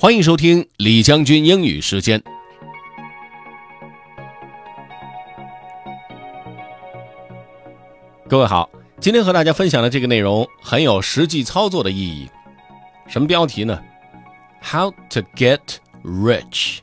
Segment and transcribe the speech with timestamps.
[0.00, 2.22] 欢迎收听李将军英语时间。
[8.28, 12.30] 各位好，今天和大家分享的这个内容很有实际操作的意义。
[13.08, 13.82] 什么标题呢
[14.62, 15.58] ？How to get
[16.04, 16.78] rich。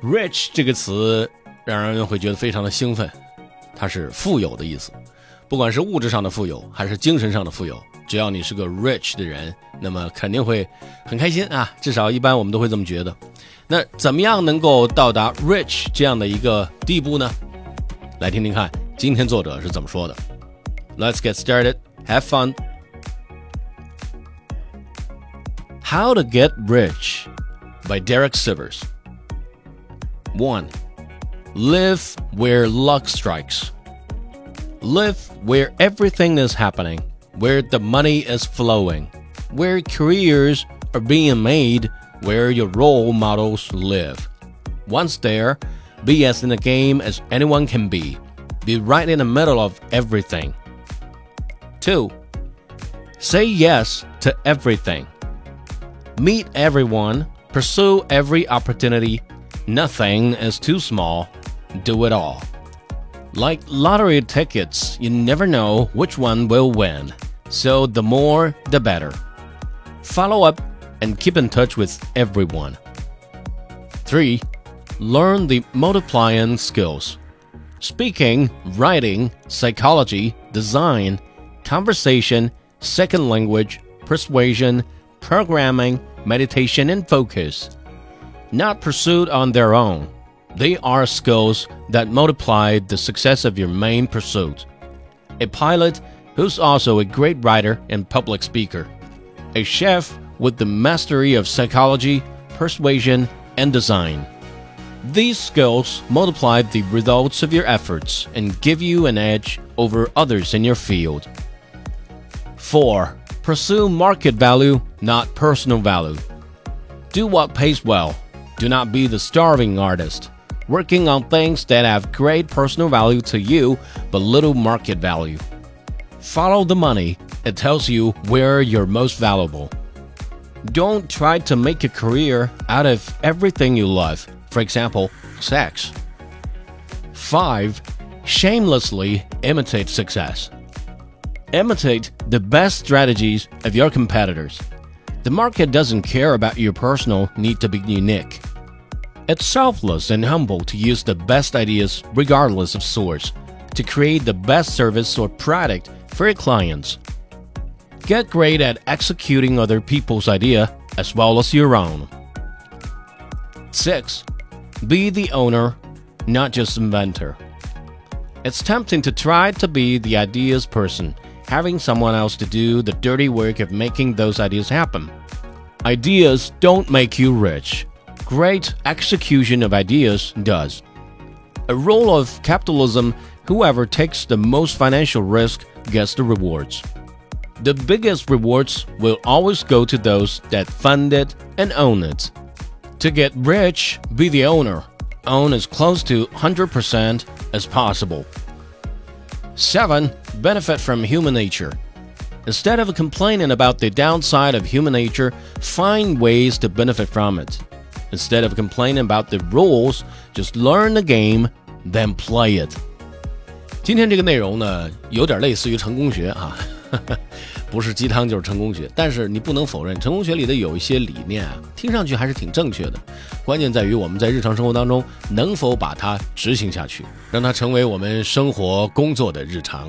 [0.00, 1.28] rich 这个词
[1.64, 3.10] 让人会觉得非常的兴奋，
[3.74, 4.92] 它是富有的意思，
[5.48, 10.67] 不管是物质上的富有还是精神上的富有，只要你是个 rich 的人，那么肯定会
[11.05, 11.71] 很开心啊。
[11.81, 13.15] 至少一般我们都会这么觉得。
[13.67, 17.29] 那怎么样能够到达 rich 这样的一个地步呢？
[18.19, 18.69] 来听听看。
[18.97, 20.15] 今天作者是怎么说的？
[20.97, 21.75] Let's get started.
[22.07, 22.53] Have fun.
[25.83, 27.27] How to Get Rich
[27.87, 28.81] by Derek Sivers.
[30.37, 30.67] 1.
[31.55, 33.71] Live where luck strikes.
[34.81, 36.99] Live where everything is happening,
[37.34, 39.10] where the money is flowing,
[39.50, 41.90] where careers are being made,
[42.22, 44.28] where your role models live.
[44.86, 45.58] Once there,
[46.04, 48.18] be as in the game as anyone can be
[48.64, 50.54] be right in the middle of everything.
[51.80, 52.10] 2.
[53.18, 55.06] Say yes to everything.
[56.20, 59.22] Meet everyone, pursue every opportunity.
[59.66, 61.28] Nothing is too small.
[61.84, 62.42] Do it all.
[63.34, 67.14] Like lottery tickets, you never know which one will win.
[67.48, 69.12] So the more, the better.
[70.02, 70.60] Follow up
[71.00, 72.76] and keep in touch with everyone.
[73.90, 74.40] 3.
[74.98, 77.18] Learn the multiplying skills
[77.80, 81.18] speaking, writing, psychology, design,
[81.64, 82.50] conversation,
[82.80, 84.84] second language, persuasion,
[85.20, 87.70] programming, meditation, and focus.
[88.52, 90.08] Not pursued on their own.
[90.56, 94.66] They are skills that multiply the success of your main pursuit.
[95.40, 96.00] A pilot
[96.34, 98.86] who's also a great writer and public speaker.
[99.54, 104.26] A chef with the mastery of psychology, persuasion, and design.
[105.12, 110.52] These skills multiply the results of your efforts and give you an edge over others
[110.54, 111.28] in your field.
[112.56, 113.16] 4.
[113.42, 116.18] Pursue market value, not personal value.
[117.12, 118.14] Do what pays well.
[118.58, 120.30] Do not be the starving artist,
[120.70, 123.78] working on things that have great personal value to you
[124.10, 125.38] but little market value.
[126.20, 129.68] Follow the money, it tells you where you're most valuable.
[130.72, 135.10] Don't try to make a career out of everything you love for example,
[135.40, 135.92] sex.
[137.12, 137.80] 5.
[138.24, 140.50] Shamelessly imitate success.
[141.52, 144.60] Imitate the best strategies of your competitors.
[145.22, 148.39] The market doesn't care about your personal need to be unique.
[149.30, 153.32] It's selfless and humble to use the best ideas regardless of source
[153.76, 156.98] to create the best service or product for your clients.
[158.00, 162.08] Get great at executing other people's idea as well as your own.
[163.70, 164.24] 6.
[164.88, 165.76] Be the owner,
[166.26, 167.36] not just inventor.
[168.44, 171.14] It's tempting to try to be the ideas person,
[171.46, 175.08] having someone else to do the dirty work of making those ideas happen.
[175.84, 177.86] Ideas don't make you rich.
[178.30, 180.84] Great execution of ideas does.
[181.68, 183.12] A rule of capitalism
[183.48, 186.80] whoever takes the most financial risk gets the rewards.
[187.64, 192.30] The biggest rewards will always go to those that fund it and own it.
[193.00, 194.84] To get rich, be the owner.
[195.26, 198.24] Own as close to 100% as possible.
[199.56, 200.08] 7.
[200.36, 201.72] Benefit from human nature.
[202.46, 207.58] Instead of complaining about the downside of human nature, find ways to benefit from it.
[208.12, 210.02] Instead of complaining about the rules,
[210.34, 211.48] just learn the game,
[211.90, 212.74] then play it.
[213.82, 216.56] 今天这个内容呢，有点类似于成功学啊。
[217.70, 222.94] 不是鸡汤就是成功学，但是你不能否认，成功学里的有一些理念啊，听上去还是挺正确的。
[223.44, 229.88] 关键在于我们在日常生活当中能否把它执行下去，让它成为我们生活工作的日常。